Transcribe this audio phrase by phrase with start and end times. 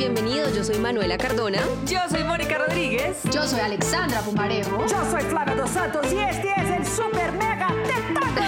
[0.00, 0.56] bienvenidos.
[0.56, 1.58] Yo soy Manuela Cardona.
[1.86, 3.18] Yo soy Mónica Rodríguez.
[3.24, 4.86] Yo soy Alexandra Pumarejo.
[4.86, 8.39] Yo soy Flavia Dos Santos y este es el Super Mega Tentáculo.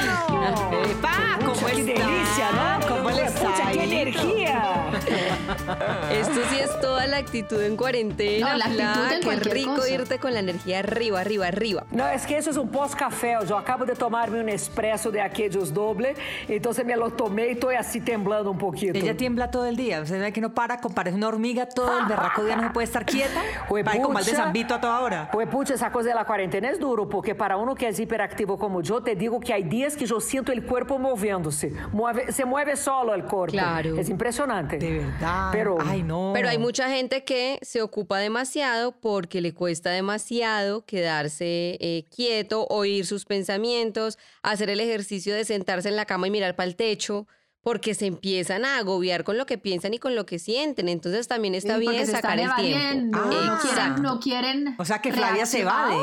[6.12, 8.52] Esto sí es toda la actitud en cuarentena.
[8.52, 9.90] No, la actitud en Qué rico cosa.
[9.90, 11.84] irte con la energía arriba, arriba, arriba.
[11.90, 13.36] Não, es que eso es un pós-café.
[13.48, 16.14] Yo acabo de tomarme un expreso de aquellos doble,
[16.48, 18.98] entonces me lo tomé y estoy así temblando un poquito.
[18.98, 20.00] Ella tiembla todo el día.
[20.02, 22.84] Usted ve que no para, parece una hormiga todo el berraco día, no se puede
[22.84, 23.40] estar quieta.
[23.86, 25.28] Ahí con mal de zambito a toda hora.
[25.32, 28.58] Pues pucha, esa cosa de la cuarentena es duro, porque para uno que es hiperactivo
[28.58, 31.72] como yo, te digo que hay días que yo siento el cuerpo moviéndose.
[31.92, 33.52] Mueve- se mueve solo el cuerpo.
[33.52, 33.96] Claro.
[33.98, 34.78] Es impresionante.
[34.78, 35.48] De verdad.
[35.52, 36.32] Pero, Ay, no.
[36.34, 42.66] Pero hay mucha gente que se ocupa demasiado porque le cuesta demasiado quedarse eh, quieto,
[42.68, 46.76] oír sus pensamientos, hacer el ejercicio de sentarse en la cama y mirar para el
[46.76, 47.26] techo,
[47.62, 50.88] porque se empiezan a agobiar con lo que piensan y con lo que sienten.
[50.88, 53.44] Entonces también está Sí, bien se sacar están el evadiendo, tiempo.
[53.44, 53.68] no Exacto.
[53.68, 55.96] quieren, no quieren O sea que Flavia se evade.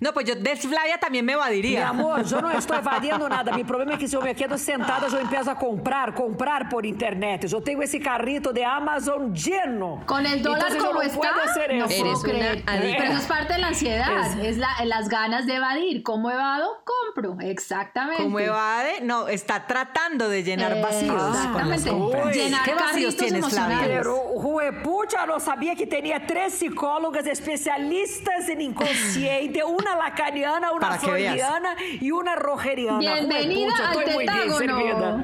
[0.00, 1.88] No, pues yo de Flavia también me Mi evadiría.
[1.90, 3.54] amor, yo no estoy evadiendo nada.
[3.54, 6.86] Mi problema es que si yo me quedo sentada, yo empiezo a comprar, comprar por
[6.86, 7.46] internet.
[7.46, 10.02] Yo tengo ese carrito de Amazon lleno.
[10.06, 12.02] Con el dólar Entonces yo como no está, puedo hacer no eso.
[12.02, 12.62] puedo Eres una creer.
[12.66, 12.98] adicta.
[12.98, 16.02] Pero eso es parte de la ansiedad, es, la- las ganas de evadir.
[16.02, 16.68] ¿Cómo evado?
[17.14, 18.22] Compro, exactamente.
[18.22, 21.90] Como evade, no, está tratando de llenar vacíos con las Exactamente.
[21.90, 22.36] compras.
[22.36, 23.44] Llenar ¿Qué vacíos tienes.
[23.86, 31.76] Pero, Juepucha, no sabía que tenía tres psicólogas especialistas en inconsciente, una lacaniana, una freudiana
[32.00, 32.98] y una rogeriana.
[32.98, 34.76] Bienvenida Juepucha, al estoy muy bien Tetágono.
[34.76, 35.22] servida.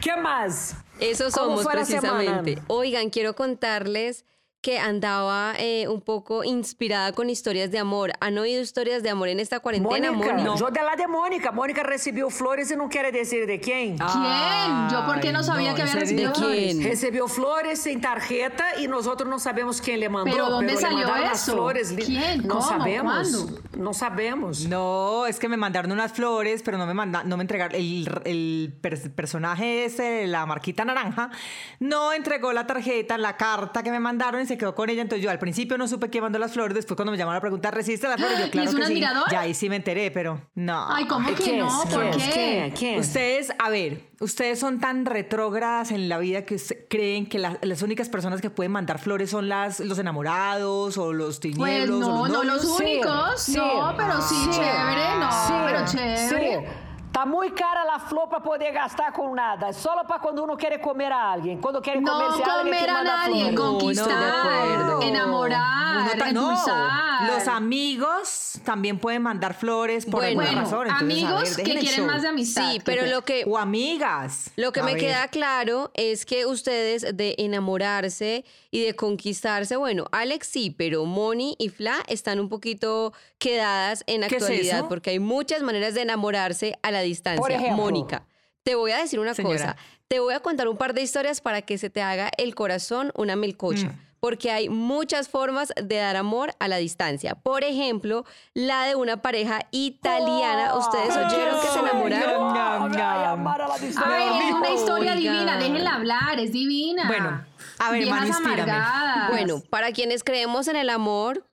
[0.00, 0.76] ¿Qué más?
[1.00, 2.54] Eso ¿Cómo somos precisamente.
[2.54, 2.64] semana?
[2.68, 4.24] Oigan, quiero contarles
[4.66, 8.10] que andaba eh, un poco inspirada con historias de amor.
[8.18, 10.58] ¿Han oído historias de amor en esta cuarentena, Mónica, Moni?
[10.58, 11.52] yo de la de Mónica.
[11.52, 13.96] Mónica recibió flores y no quiere decir de quién.
[13.96, 14.88] ¿Quién?
[14.90, 16.58] Yo por qué no sabía no, que había recibido ¿De flores.
[16.74, 16.82] quién?
[16.82, 20.32] Recibió flores en tarjeta y nosotros no sabemos quién le mandó.
[20.32, 21.52] ¿Pero dónde le salió las eso?
[21.52, 21.94] flores.
[22.04, 22.44] ¿Quién?
[22.44, 22.68] No ¿Cómo?
[22.68, 23.28] sabemos.
[23.30, 23.60] ¿Cuándo?
[23.76, 24.66] No sabemos.
[24.66, 27.76] No, es que me mandaron unas flores, pero no me manda, no me entregaron.
[27.76, 31.30] El, el per- personaje ese, la marquita naranja,
[31.78, 35.02] no entregó la tarjeta, la carta que me mandaron y se quedó con ella.
[35.02, 36.74] Entonces yo al principio no supe quién mandó las flores.
[36.74, 38.38] Después cuando me llamaron a preguntar, ¿recibiste las flores?
[38.38, 38.92] Yo, ¿Y claro es un que sí.
[38.92, 39.24] admirador?
[39.30, 40.86] Ya ahí sí me enteré, pero no.
[40.88, 41.82] Ay, ¿cómo que ¿Quién no?
[41.84, 41.88] es?
[41.94, 42.96] ¿Por qué?
[42.98, 46.56] Ustedes, a ver, ustedes son tan retrógradas en la vida que
[46.88, 51.12] creen que la- las únicas personas que pueden mandar flores son las, los enamorados o
[51.12, 52.00] los Pues tinieblos.
[52.00, 52.64] no, o los no novios.
[52.64, 53.42] los Sí, únicos.
[53.42, 53.56] sí.
[53.56, 54.50] No, pero sí, Sí.
[54.50, 56.85] chévere, no, Sí, pero chévere.
[57.16, 59.72] Está muy cara la flor para poder gastar con nada.
[59.72, 61.62] Solo para cuando uno quiere comer a alguien.
[61.62, 63.54] Cuando quiere No comerse a alguien, comer a nadie, flores.
[63.54, 65.00] no, de conquistar, acuerdo.
[65.00, 67.22] enamorar, Uno no, endulzar.
[67.32, 70.86] los amigos también pueden mandar flores por Bueno, alguna Bueno, razón.
[70.88, 72.06] Entonces, a amigos ver, que quieren show.
[72.06, 72.70] más de amistad.
[72.70, 74.50] Sí, pero lo que, O amigas.
[74.56, 75.00] Lo que A me ver.
[75.00, 81.56] queda claro es que ustedes de enamorarse y de conquistarse, bueno, Alex sí, pero Moni
[81.58, 84.88] y Fla están un poquito quedadas en ¿Qué es actualidad eso?
[84.88, 87.40] porque hay muchas maneras de enamorarse a la distancia.
[87.40, 87.76] Por ejemplo.
[87.84, 88.26] Mónica,
[88.62, 89.54] te voy a decir una Señora.
[89.54, 89.76] cosa.
[90.08, 93.12] Te voy a contar un par de historias para que se te haga el corazón
[93.16, 93.88] una melcocha.
[93.88, 94.00] Mm.
[94.20, 97.34] Porque hay muchas formas de dar amor a la distancia.
[97.34, 98.24] Por ejemplo,
[98.54, 100.74] la de una pareja italiana.
[100.76, 102.54] ¿Ustedes oyeron que se enamoraron?
[102.54, 103.30] Ñam, Ay, ñam.
[103.40, 104.14] amar a la distancia.
[104.16, 107.06] Ay, es una historia divina, déjenla hablar, es divina.
[107.06, 107.44] Bueno,
[107.78, 109.28] a ver, Viejas Manu.
[109.30, 111.46] Bueno, para quienes creemos en el amor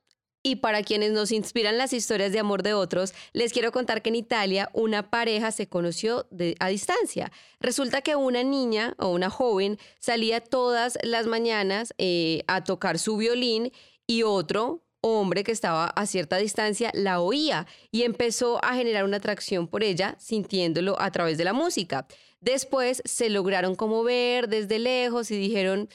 [0.43, 4.09] y para quienes nos inspiran las historias de amor de otros, les quiero contar que
[4.09, 6.27] en Italia una pareja se conoció
[6.59, 7.31] a distancia.
[7.61, 13.15] Resulta que una niña o una joven salía todas las mañanas eh, a tocar su
[13.15, 13.71] violín
[14.05, 19.17] y otro hombre que estaba a cierta distancia la oía y empezó a generar una
[19.17, 22.07] atracción por ella sintiéndolo a través de la música.
[22.43, 25.87] Después se lograron como ver desde lejos y dijeron,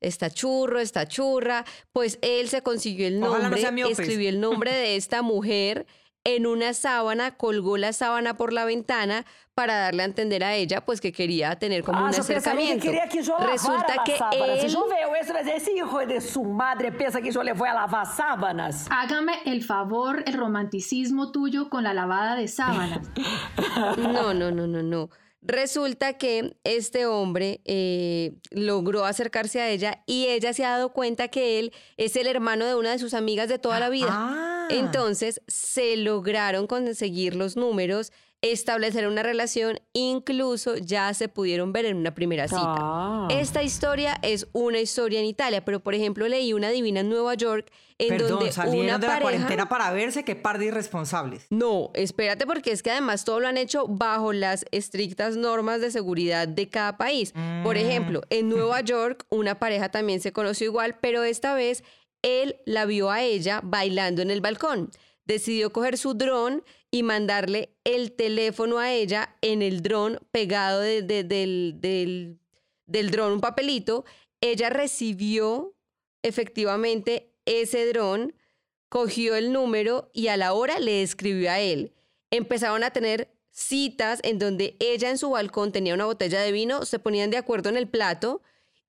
[0.00, 1.64] está churro, está churra.
[1.92, 5.86] Pues él se consiguió el no nombre, escribió el nombre de esta mujer
[6.26, 10.84] en una sábana, colgó la sábana por la ventana para darle a entender a ella
[10.84, 12.82] pues que quería tener como Ah, un que acercamiento.
[12.84, 14.16] quería que yo lavara Resulta que.
[14.16, 17.68] Si él yo veo eso, esse hijo de su madre piensa que yo le voy
[17.68, 18.86] a lavar sábanas.
[18.90, 23.06] Hágame el favor, el romanticismo tuyo con la lavada de sábanas.
[23.98, 25.10] No, no, no, no, no.
[25.46, 31.28] Resulta que este hombre eh, logró acercarse a ella y ella se ha dado cuenta
[31.28, 34.08] que él es el hermano de una de sus amigas de toda la vida.
[34.10, 34.68] Ah.
[34.70, 38.10] Entonces se lograron conseguir los números
[38.52, 42.74] establecer una relación, incluso ya se pudieron ver en una primera cita.
[42.76, 43.28] Ah.
[43.30, 47.34] Esta historia es una historia en Italia, pero por ejemplo leí una divina en Nueva
[47.34, 49.22] York en Perdón, donde salieron una de la pareja...
[49.22, 51.46] cuarentena para verse, qué par de irresponsables.
[51.48, 55.90] No, espérate porque es que además todo lo han hecho bajo las estrictas normas de
[55.90, 57.32] seguridad de cada país.
[57.62, 61.82] Por ejemplo, en Nueva York una pareja también se conoció igual, pero esta vez
[62.20, 64.90] él la vio a ella bailando en el balcón.
[65.24, 66.62] Decidió coger su dron
[66.94, 72.38] y mandarle el teléfono a ella en el dron pegado de- de- del, del,
[72.86, 74.04] del dron, un papelito.
[74.40, 75.74] Ella recibió
[76.22, 78.36] efectivamente ese dron
[78.88, 81.92] cogió el número y a la hora le escribió a él.
[82.30, 86.84] Empezaron a tener citas en donde ella en su balcón tenía una botella de vino,
[86.84, 88.40] se ponían de acuerdo en el plato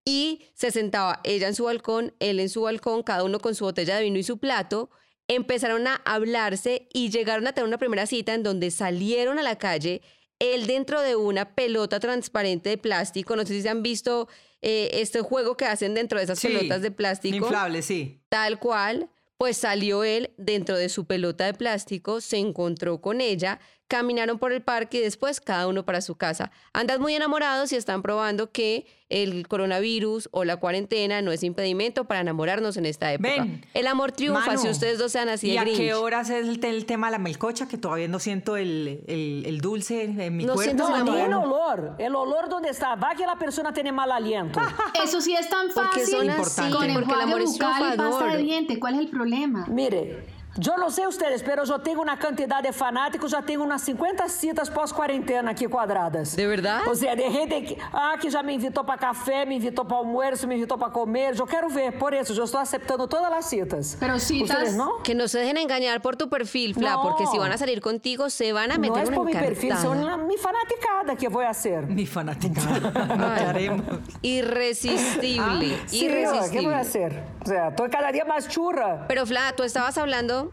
[0.06, 3.66] y se sentaba ella en su balcón, él en su balcón, cada uno con su
[3.66, 4.92] botella de vino y su plato.
[5.28, 9.58] Empezaron a hablarse y llegaron a tener una primera cita en donde salieron a la
[9.58, 10.02] calle,
[10.40, 13.36] él dentro de una pelota transparente de plástico.
[13.36, 14.28] No sé si se han visto
[14.62, 17.38] eh, este juego que hacen dentro de esas Sí, pelotas de plástico.
[17.38, 18.22] Inflable, sí.
[18.30, 23.60] Tal cual, pues salió él dentro de su pelota de plástico, se encontró con ella,
[23.88, 26.52] caminaron por el parque y después cada uno para su casa.
[26.74, 32.06] Andan muy enamorados y están probando que el coronavirus o la cuarentena no es impedimento
[32.06, 33.30] para enamorarnos en esta época.
[33.44, 35.78] Ven, el amor triunfa si ustedes dos sean así ¿Y de a Grinch.
[35.78, 37.68] qué horas es el, el tema de la melcocha?
[37.68, 40.72] Que todavía no siento el, el- el dulce en mi No cuerpo.
[40.72, 41.96] el No, el olor.
[42.00, 42.96] El olor donde está.
[42.96, 44.60] Va que la persona tiene mal aliento.
[45.04, 46.08] Eso sí es tan Porque fácil.
[46.18, 48.80] son así, con porque el amor es bucal y pasta de diente.
[48.80, 49.68] ¿Cuál es el problema?
[49.70, 50.26] Mire,
[50.58, 54.28] yo no sé ustedes, pero yo tengo una cantidad de fanáticos, ya tengo unas 50
[54.30, 56.36] citas pós-cuarentena aquí cuadradas.
[56.36, 56.82] ¿De verdad?
[56.90, 60.00] O sea, de gente que, ah, que já me invitou para café, me invitou para
[60.02, 61.36] almuerzo, me invitou para comer.
[61.36, 63.98] Yo quero ver, por eso, yo estoy aceptando todas las citas.
[64.00, 65.04] Pero citas- ¿Ustedes no?
[65.04, 67.02] Que no se dejen engañar por tu perfil, Fla, No.
[67.04, 69.34] porque si van a salir contigo se van a No meter es una por mi
[69.34, 69.96] perfil, encartada.
[69.96, 71.86] son la- mi fanaticada que voy a hacer.
[71.88, 72.62] Mi fanática.
[72.80, 72.92] Lo
[73.36, 73.86] que haremos.
[74.22, 76.66] Irresistible, Sí, ¿qué irresistible.
[76.68, 77.24] voy a hacer?
[77.44, 79.06] O sea, estoy cada día más churra.
[79.08, 80.45] Pero Fla, tú estabas hablando,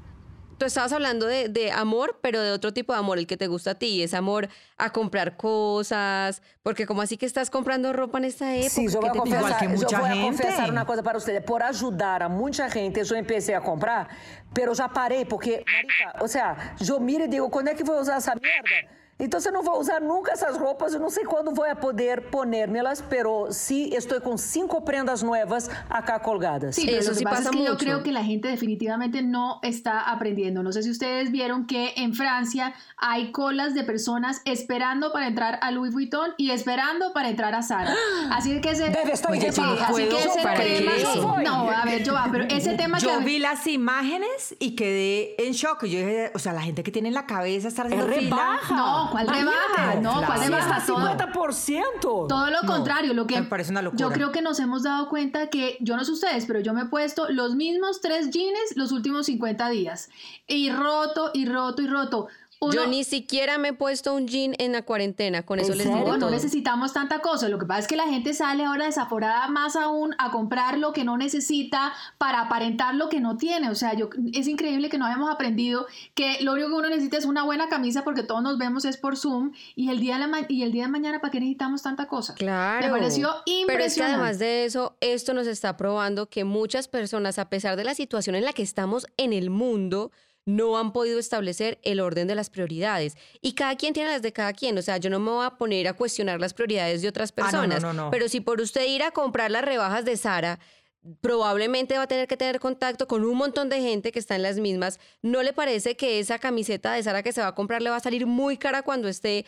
[0.59, 3.47] tú estabas hablando de, de amor, pero de otro tipo de amor, el que te
[3.47, 8.19] gusta a ti, es amor a comprar cosas, porque como así que estás comprando ropa
[8.19, 8.81] en esta época.
[8.83, 10.23] Eu ¿Qué vou, te confessar, Igual que eu mucha vou gente.
[10.27, 11.45] confessar uma coisa para vocês.
[11.45, 14.09] Por ajudar a muita gente, eu empecei a comprar,
[14.55, 16.57] pero já parei, porque, marica, ou seja,
[16.89, 19.02] eu miro e digo, quando é que vou usar essa merda?
[19.19, 23.03] Então, eu não vou usar nunca essas roupas, eu não sei quando vou poder ponérmelas,
[23.09, 26.75] pero sí estou com cinco prendas nuevas acá colgadas.
[26.75, 27.85] Sí, pero Eso que sí pasa, pasa es que yo mucho.
[27.85, 30.63] creo que la gente definitivamente no está aprendiendo.
[30.65, 35.59] No sé si ustedes vieron que en Francia hay colas de personas esperando para entrar
[35.63, 37.95] a Louis Vuitton y esperando para entrar a Zara.
[38.33, 41.37] Así que ese Debe estar Oye, yo no así que ese ¿para qué tema eso?
[41.45, 45.35] no, a ver, yo pero ese tema que Yo mí- vi las imágenes y quedé
[45.47, 45.83] en shock.
[45.85, 48.37] Yo dije, o sea, la gente que tiene en la cabeza estar haciendo fila.
[48.37, 49.02] rebaja.
[49.05, 49.95] No, ¿cuál rebaja?
[50.01, 50.85] No, ¿cuál rebaja?
[50.87, 52.27] Todo- 50%.
[52.29, 54.01] Todo lo contrario, lo que me parece una locura.
[54.01, 56.83] yo creo que nos hemos dado cuenta que yo no sé ustedes, pero yo me
[56.83, 60.09] he puesto los mismos tres jeans los últimos 50 días
[60.47, 62.29] y roto y roto y roto.
[62.65, 65.79] Uno- Yo ni siquiera me he puesto un jean en la cuarentena, con eso ¿En
[65.79, 66.17] les digo?
[66.17, 67.49] No, necesitamos tanta cosa.
[67.49, 70.93] Lo que pasa es que la gente sale ahora desaforada más aún a comprar lo
[70.93, 73.69] que no necesita para aparentar lo que no tiene.
[73.69, 77.19] O sea, yo, es increíble que no hayamos aprendido que lo único que uno necesita
[77.19, 80.21] es una buena camisa porque todos nos vemos es por Zoom y el día de,
[80.21, 82.35] la ma- y el día de mañana, ¿para qué necesitamos tanta cosa?
[82.35, 82.87] Claro.
[82.87, 84.15] Me pareció Pero es que impresionante.
[84.15, 88.37] además de eso, esto nos está probando que muchas personas, a pesar de la situación
[88.37, 90.13] en la que estamos en el mundo,
[90.45, 93.17] no han podido establecer el orden de las prioridades.
[93.41, 94.77] Y cada quien tiene las de cada quien.
[94.79, 97.41] O sea, yo no me voy a poner a cuestionar las prioridades de otras Ah,
[97.41, 97.83] no, no, personas.
[97.83, 98.11] no, no.
[98.11, 100.59] Pero si por usted ir a comprar las rebajas de Sara,
[101.21, 104.43] probablemente va a tener que tener contacto con un montón de gente que está en
[104.43, 104.99] las mismas.
[105.21, 107.97] ¿No le parece que esa camiseta de Sara que se va a comprar le va
[107.97, 109.45] a salir muy cara cuando esté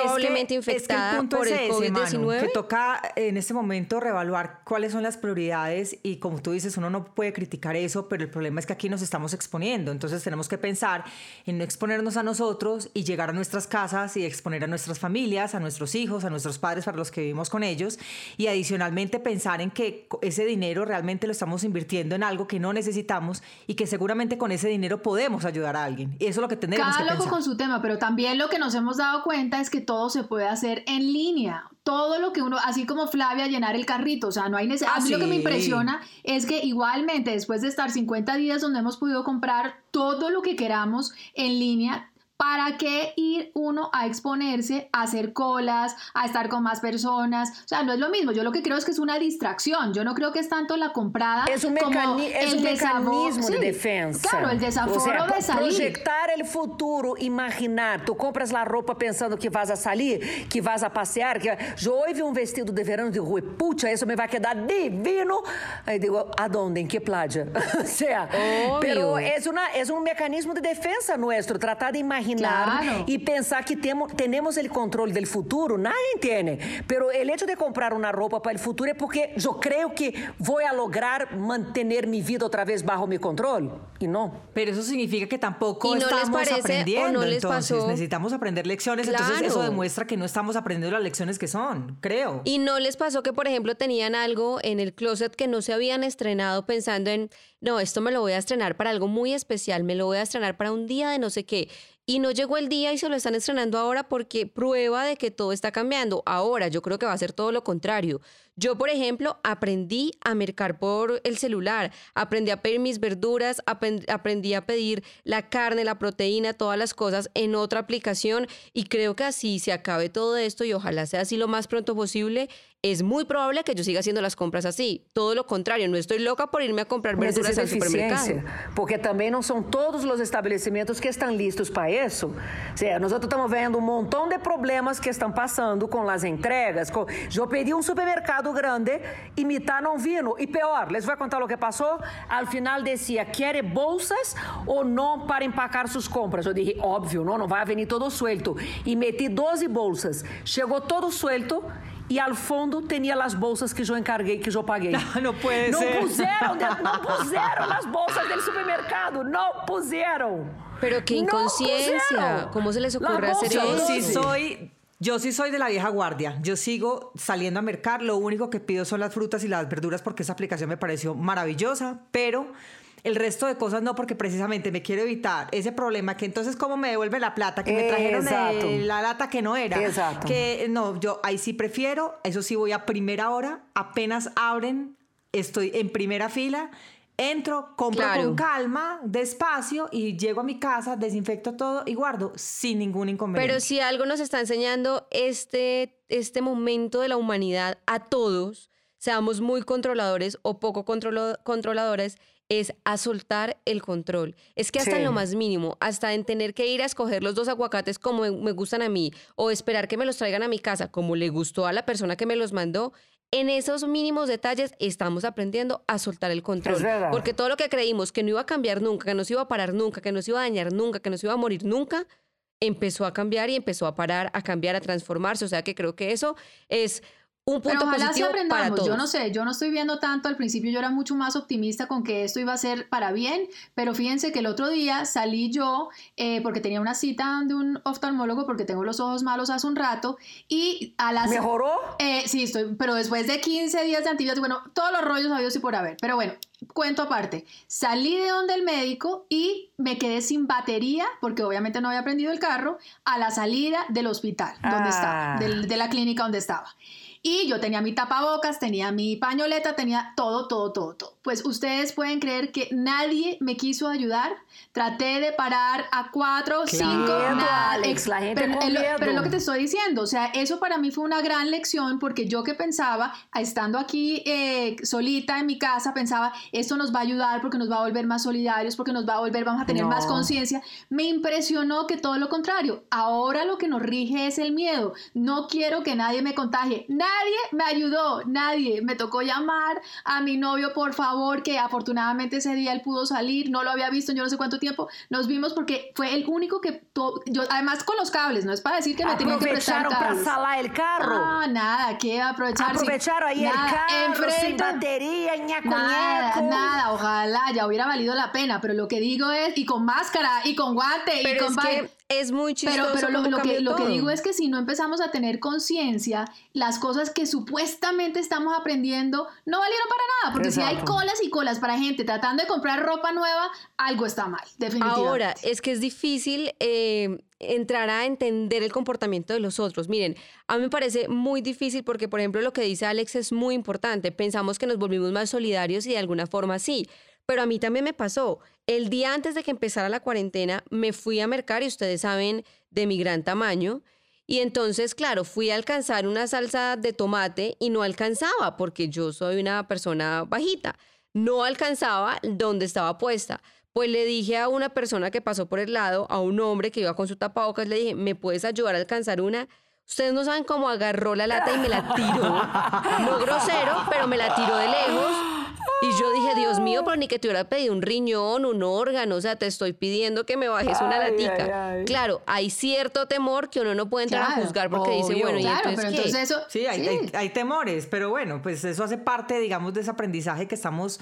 [0.00, 2.40] probablemente Es que- infectada es que el punto por es el ese, Manu, COVID-19?
[2.40, 6.90] que toca en este momento reevaluar cuáles son las prioridades y como tú dices, uno
[6.90, 10.48] no puede criticar eso, pero el problema es que aquí nos estamos exponiendo, entonces tenemos
[10.48, 11.04] que pensar
[11.46, 15.54] en no exponernos a nosotros y llegar a nuestras casas y exponer a nuestras familias,
[15.54, 17.98] a nuestros hijos, a nuestros padres para los que vivimos con ellos
[18.36, 22.72] y adicionalmente pensar en que ese dinero realmente lo estamos invirtiendo en algo que no
[22.72, 26.14] necesitamos y que seguramente con ese dinero podemos ayudar a alguien.
[26.18, 27.30] Y eso es lo que tendremos Cada que loco pensar.
[27.32, 30.24] con su tema, pero también lo que nos hemos dado cuenta es que todo se
[30.24, 31.68] puede hacer en línea.
[31.82, 34.92] Todo lo que uno, así como Flavia, llenar el carrito, o sea, no hay necesidad.
[34.94, 35.38] Ah, a mí lo que me sí.
[35.38, 40.42] impresiona es que igualmente después de estar 50 días donde hemos podido comprar todo lo
[40.42, 42.11] que queramos en línea,
[42.42, 47.50] ¿para qué ir uno a exponerse, a hacer colas, a estar con más personas?
[47.64, 48.32] O sea, no es lo mismo.
[48.32, 49.94] Yo lo que creo es que es una distracción.
[49.94, 53.42] Yo no creo que es tanto la comprada es un, como es el un mecanismo
[53.44, 54.28] sí, de defensa.
[54.28, 55.92] Claro, el desaforo O sea, de salir.
[55.92, 58.04] Projetar el futuro, imaginar.
[58.04, 61.38] Tu compras la roupa pensando que vas a salir, que vas a passear.
[61.38, 61.56] Que...
[61.88, 65.44] Hoje vi um vestido de verão e digo, "Ui, pucha, isso me vai quedar divino.
[65.86, 66.80] Aí digo, aonde?
[66.80, 67.46] Em que playa?
[67.80, 68.80] o sea, Obvio.
[68.80, 73.04] pero es, una, es un mecanismo de defensa nuestro, tratar de imaginar Claro.
[73.06, 75.78] y pensar que temo- tenemos el control del futuro.
[75.78, 76.58] Nadie tiene.
[76.86, 80.14] Pero el hecho de comprar una ropa para el futuro es porque yo creo que
[80.38, 83.80] voy a lograr mantener mi vida otra vez bajo mi control.
[83.98, 84.42] Y no.
[84.54, 87.20] Pero eso significa que tampoco ¿Y no estamos parece aprendiendo.
[87.20, 87.86] no entonces pasó?
[87.88, 89.06] necesitamos aprender lecciones.
[89.06, 89.46] Entonces Claro.
[89.46, 92.42] eso demuestra que no estamos aprendiendo las lecciones que son, creo.
[92.44, 95.72] ¿Y no les pasó que, por ejemplo, tenían algo en el closet que no se
[95.72, 99.84] habían estrenado pensando en, no, esto me lo voy a estrenar para algo muy especial,
[99.84, 101.68] me lo voy a estrenar para un día de no sé qué?
[102.04, 105.30] Y no llegó el día y se lo están estrenando ahora porque prueba de que
[105.30, 106.24] todo está cambiando.
[106.26, 108.20] Ahora yo creo que va a ser todo lo contrario.
[108.56, 114.54] Yo, por ejemplo, aprendí a mercar por el celular, aprendí a pedir mis verduras, aprendí
[114.54, 119.24] a pedir la carne, la proteína, todas las cosas en otra aplicación y creo que
[119.24, 122.50] así se acabe todo esto y ojalá sea así lo más pronto posible.
[122.84, 125.06] Es muy probable que yo siga haciendo las compras así.
[125.12, 128.42] Todo lo contrario, no estoy loca por irme a comprar verduras al supermercado.
[128.74, 132.34] porque também não são todos os estabelecimentos que estão listos para isso.
[133.00, 136.90] Nós estamos vendo um montão de problemas que estão passando com as entregas.
[136.90, 137.06] Com...
[137.32, 139.00] Eu pedi um supermercado grande
[139.36, 140.34] e me está não vindo.
[140.40, 142.00] E pior, les vou contar o que passou.
[142.28, 144.34] Al final decía, quer bolsas
[144.66, 146.46] ou não para empacar suas compras?
[146.46, 148.56] Eu disse, óbvio, não, não vai venir todo suelto.
[148.84, 150.24] E meti 12 bolsas.
[150.44, 151.62] Chegou todo suelto.
[152.10, 154.92] E ao fundo tinha as bolsas que eu encarguei, que eu paguei.
[155.22, 155.98] Não pode não ser.
[156.00, 160.46] Puseram, de- não puseram las bolsas del supermercado, não puseram.
[160.80, 162.48] Pero qué inconsciencia.
[162.52, 163.76] ¿Cómo se les ocurre hacer eso?
[163.76, 164.12] Yo sí Sí.
[164.12, 166.38] soy, yo sí soy de la vieja guardia.
[166.42, 168.02] Yo sigo saliendo a mercar.
[168.02, 171.14] Lo único que pido son las frutas y las verduras porque esa aplicación me pareció
[171.14, 172.52] maravillosa, pero
[173.04, 176.76] el resto de cosas no porque precisamente me quiero evitar ese problema que entonces cómo
[176.76, 178.66] me devuelve la plata que me trajeron Exacto.
[178.68, 179.82] de la lata que no era.
[179.82, 180.26] Exacto.
[180.28, 184.96] Que no, yo ahí sí prefiero, eso sí voy a primera hora, apenas abren,
[185.32, 186.70] estoy en primera fila.
[187.18, 188.22] Entro, compro Claro.
[188.24, 193.48] con calma, despacio y llego a mi casa, desinfecto todo y guardo sin ningún inconveniente.
[193.52, 199.40] Pero si algo nos está enseñando este, este momento de la humanidad a todos, seamos
[199.40, 202.16] muy controladores o poco controlo- controladores,
[202.60, 204.36] es a soltar el control.
[204.56, 207.34] Es que hasta en lo más mínimo, hasta en tener que ir a escoger los
[207.34, 210.58] dos aguacates como me- gustan a mí, o esperar que me los traigan a mi
[210.58, 212.92] casa como le gustó a la persona que me los mandó,
[213.30, 216.76] en esos mínimos detalles estamos aprendiendo a soltar el control.
[217.10, 219.40] Porque todo lo que creímos que no iba a cambiar nunca, que no se iba
[219.42, 221.38] a parar nunca, que no se iba a dañar nunca, que no se iba a
[221.38, 222.06] morir nunca,
[222.60, 225.44] empezó a cambiar y empezó a parar, a cambiar, a transformarse.
[225.46, 226.36] O sea que creo que eso
[226.68, 227.02] es
[227.44, 228.76] un punto Pero ojalá sí positivo para aprendamos.
[228.76, 228.88] todos.
[228.88, 230.28] Yo no sé, yo no estoy viendo tanto.
[230.28, 233.48] Al principio yo era mucho más optimista con que esto iba a ser para bien,
[233.74, 237.80] pero fíjense que el otro día salí yo eh, porque tenía una cita de un
[237.84, 240.18] oftalmólogo porque tengo los ojos malos hace un rato
[240.48, 241.30] y a las...
[241.30, 241.72] Mejoró?
[241.98, 245.56] Eh, sí, estoy, pero después de 15 días de antibióticos, bueno, todos los rollos habidos
[245.56, 245.96] y por haber.
[246.00, 246.34] Pero bueno,
[246.72, 247.44] cuento aparte.
[247.66, 252.30] Salí de donde el médico y me quedé sin batería, porque obviamente no había prendido
[252.30, 254.88] el carro, a la salida del hospital donde Ah.
[254.90, 256.72] estaba, del- de la clínica donde estaba.
[257.24, 261.14] Y yo tenía mi tapabocas, tenía mi pañoleta, tenía todo, todo, todo, todo.
[261.22, 264.32] Pues ustedes pueden creer que nadie me quiso ayudar.
[264.72, 267.72] Traté de parar a cuatro, cinco, Miedo, nada.
[267.72, 270.06] Alex, ex- la gente pero, es lo- pero es lo que te estoy diciendo, o
[270.06, 274.76] sea, eso para mí fue una gran lección porque yo que pensaba, estando aquí eh,
[274.82, 278.06] solita en mi casa, pensaba, esto nos va a ayudar porque nos va a volver
[278.06, 279.88] más solidarios, porque nos va a volver, vamos a tener No.
[279.90, 280.60] más conciencia.
[280.88, 282.82] Me impresionó que todo lo contrario.
[282.90, 284.94] Ahora lo que nos rige es el miedo.
[285.14, 286.84] No quiero que nadie me contagie.
[286.88, 287.11] Nadie
[287.52, 288.82] me ayudó, nadie.
[288.82, 293.50] Me tocó llamar a mi novio, por favor, que afortunadamente ese día él pudo salir,
[293.50, 294.88] no lo había visto en yo no sé cuánto tiempo.
[295.10, 296.82] Nos vimos porque fue el único que
[297.26, 299.92] yo además con los cables, no es para decir que me tenían que prestar Aprovecharon
[299.92, 300.24] para cables.
[300.24, 301.14] salar el carro.
[301.24, 302.70] Ah, nada, ¿qué aprovechar?
[302.76, 306.42] Aprovecharon ahí el nada, carro sin enfrente- batería, ñaco, Nada, ñaco.
[306.42, 310.40] nada, ojalá ya hubiera valido la pena, pero lo que digo es, y con máscara,
[310.44, 313.76] y con guante, y con es que es muy chistoso Pero, pero lo, que, lo
[313.76, 318.54] que digo es que si no empezamos a tener conciencia, las cosas que supuestamente estamos
[318.58, 322.48] aprendiendo no valieron para nada, porque si hay colas y colas para gente tratando de
[322.48, 325.08] comprar ropa nueva, algo está mal, definitivamente.
[325.08, 329.88] Ahora, es que es difícil eh, entrar a entender el comportamiento de los otros.
[329.88, 330.16] Miren,
[330.46, 333.54] a mí me parece muy difícil porque, por ejemplo, lo que dice Alex es muy
[333.54, 334.12] importante.
[334.12, 336.88] Pensamos que nos volvimos más solidarios y de alguna forma sí.
[337.26, 338.40] Pero a mí también me pasó.
[338.66, 342.44] El día antes de que empezara la cuarentena, me fui a mercar y ustedes saben
[342.70, 343.82] de mi gran tamaño.
[344.26, 349.12] Y entonces, claro, fui a alcanzar una salsa de tomate y no alcanzaba porque yo
[349.12, 350.78] soy una persona bajita.
[351.12, 353.42] No alcanzaba donde estaba puesta.
[353.72, 356.80] Pues le dije a una persona que pasó por el lado, a un hombre que
[356.80, 359.48] iba con su tapabocas, le dije, ¿me puedes ayudar a alcanzar una?
[359.92, 362.42] Ustedes no saben cómo agarró la lata y me la tiró.
[363.04, 365.12] No grosero, pero me la tiró de lejos.
[365.82, 369.16] Y yo dije, Dios mío, pero ni que te hubiera pedido un riñón, un órgano,
[369.16, 371.44] o sea, te estoy pidiendo que me bajes una Ay, latica.
[371.44, 371.84] ay, ay.
[371.84, 375.46] Claro, hay cierto temor que uno no puede entrar a juzgar porque dice, bueno, ¿y
[375.46, 376.22] entonces pero qué?
[376.22, 376.40] eso.
[376.48, 380.48] Sí, hay, hay- hay temores, pero bueno, pues eso hace parte, digamos, de ese aprendizaje
[380.48, 381.00] que estamos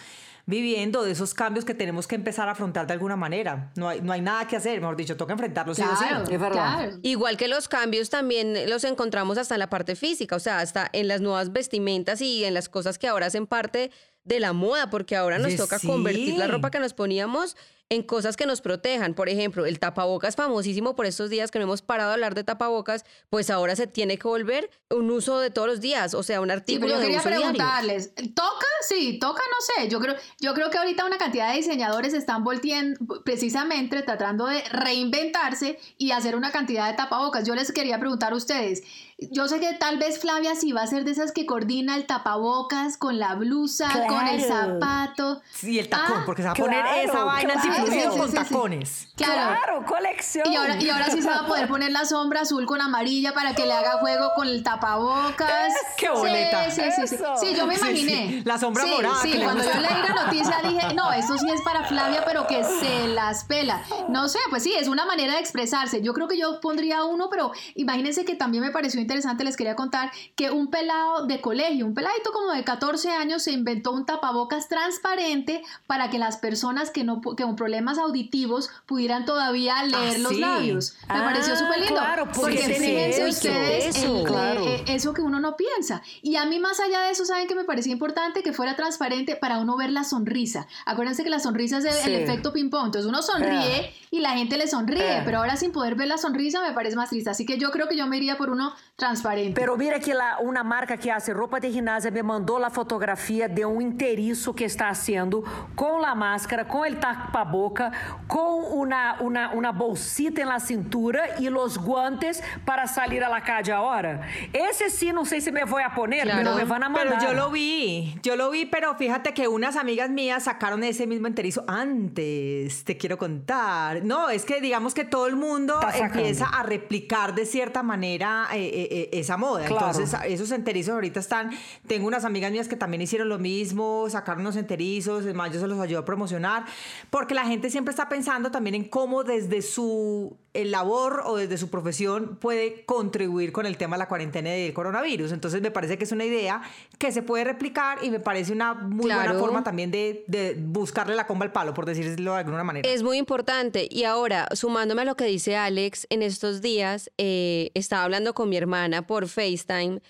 [0.50, 3.71] viviendo, de esos cambios que tenemos que empezar a afrontar de alguna manera.
[3.76, 6.04] No hay, no hay nada que hacer, mejor dicho, toca enfrentarlos sí o sí.
[6.07, 6.52] Claro, Es verdad.
[6.52, 6.99] claro.
[7.02, 10.90] Igual que los cambios también los encontramos hasta en la parte física, o sea, hasta
[10.92, 13.90] en las nuevas vestimentas y en las cosas que ahora hacen parte
[14.25, 15.87] de la moda, porque ahora nos toca sí.
[15.87, 17.57] convertir la ropa que nos poníamos
[17.93, 19.15] en cosas que nos protejan.
[19.15, 22.45] Por ejemplo, el tapabocas famosísimo por estos días que no hemos parado de hablar de
[22.45, 26.41] tapabocas, pues ahora se tiene que volver un uso de todos los días, o sea,
[26.41, 27.41] un Sí, artículo pero yo de quería diario.
[27.41, 28.67] preguntarles, ¿toca?
[28.89, 29.89] Sí, toca, no sé.
[29.89, 34.62] Yo creo, yo creo que ahorita una cantidad de diseñadores están volteando precisamente tratando de
[34.71, 37.45] reinventarse y hacer una cantidad de tapabocas.
[37.47, 38.83] Yo les quería preguntar a ustedes.
[39.31, 42.07] Yo sé que tal vez Flavia sí va a ser de esas que coordina el
[42.07, 45.43] tapabocas con la blusa, con el zapato.
[45.53, 47.87] Sí, el tacón, Ah, porque se va a claro, poner esa vaina claro.
[47.87, 48.37] Sí, sí, con sí, sí.
[48.37, 49.09] tacones.
[49.17, 49.33] Claro.
[49.61, 50.50] Claro, colección.
[50.50, 53.35] Y ahora, y ahora sí se va a poder poner la sombra azul con amarilla
[53.35, 55.73] para que le haga juego con el tapabocas.
[55.99, 56.71] ¡Qué boleta!
[56.71, 57.17] Sí, sí, sí.
[57.41, 58.29] Sí, yo me imaginé.
[58.29, 58.43] sí.
[58.45, 59.77] La sombra Sí, morada Sí, que le cuando gusta.
[59.79, 63.45] yo leí la noticia dije, no, esto sí es para Flavia, pero que se las
[63.45, 63.83] pela.
[64.09, 66.00] No sé, pues sí, es una manera de expresarse.
[66.00, 69.75] Yo creo que yo pondría uno, pero imagínense que también me pareció interesante, les quería
[69.76, 74.07] contar, que un pelado de colegio, un peladito como de 14 años, se inventó un
[74.07, 80.14] tapabocas transparente para que las personas que no que con problemas auditivos pudieran todavía leer
[80.17, 80.40] Ah, los sí.
[80.40, 80.97] labios.
[81.09, 81.95] Me Ah, pareció súper lindo.
[81.97, 84.64] claro, porque fíjense eso, ustedes eso, el- claro.
[84.67, 86.02] eh, eso que uno no piensa.
[86.23, 89.37] Y a mí más allá de eso, ¿saben que me parecía importante que fuera transparente
[89.37, 90.67] para uno ver la sonrisa?
[90.87, 92.11] Acuérdense que la sonrisa es el, Sí.
[92.14, 92.87] el efecto ping-pong.
[92.87, 96.61] Entonces uno sonríe y la gente le sonríe, pero ahora sin poder ver la sonrisa
[96.62, 97.31] me parece más triste.
[97.31, 99.59] Así que yo creo que yo me iría por uno transparente.
[99.59, 103.49] Pero mira que la, una marca que hace roupa de ginásio me mandou a fotografia
[103.49, 105.42] de um inteiriço que está haciendo
[105.75, 107.90] com a máscara, com el tapa-boca,
[108.28, 113.73] com uma, uma, uma bolsita na cintura e os guantes para salir a la calle
[113.73, 114.21] ahora.
[114.52, 116.38] Ese sí, no sé si me voy a poner, Claro.
[116.42, 117.19] pero me van a mandar.
[117.19, 121.06] Pero yo lo vi, yo lo vi, pero fíjate que unas amigas mías sacaron ese
[121.06, 124.04] mismo enterizo antes, te quiero contar.
[124.04, 128.58] No, es que digamos que todo el mundo empieza a replicar de cierta manera eh,
[128.58, 129.65] eh, eh, esa moda.
[129.67, 129.87] Claro.
[129.87, 131.50] Entonces, esos enterizos ahorita están,
[131.87, 135.61] tengo unas amigas mías que también hicieron lo mismo, sacaron unos enterizos, es más, yo
[135.61, 136.65] se los ayudo a promocionar,
[137.09, 141.71] porque la gente siempre está pensando también en cómo desde su labor o desde su
[141.71, 145.32] profesión puede contribuir con el tema de la cuarentena y del coronavirus.
[145.32, 146.63] Entonces me parece que es una idea
[146.99, 151.15] que se puede replicar y me parece una muy buena forma también de, de buscarle
[151.15, 152.89] la comba al palo, por decirlo de alguna manera.
[152.89, 153.86] Es muy importante.
[153.91, 158.49] Y ahora, sumándome a lo que dice Alex, en estos días eh, estaba hablando con
[158.49, 160.00] mi hermana por FaceTime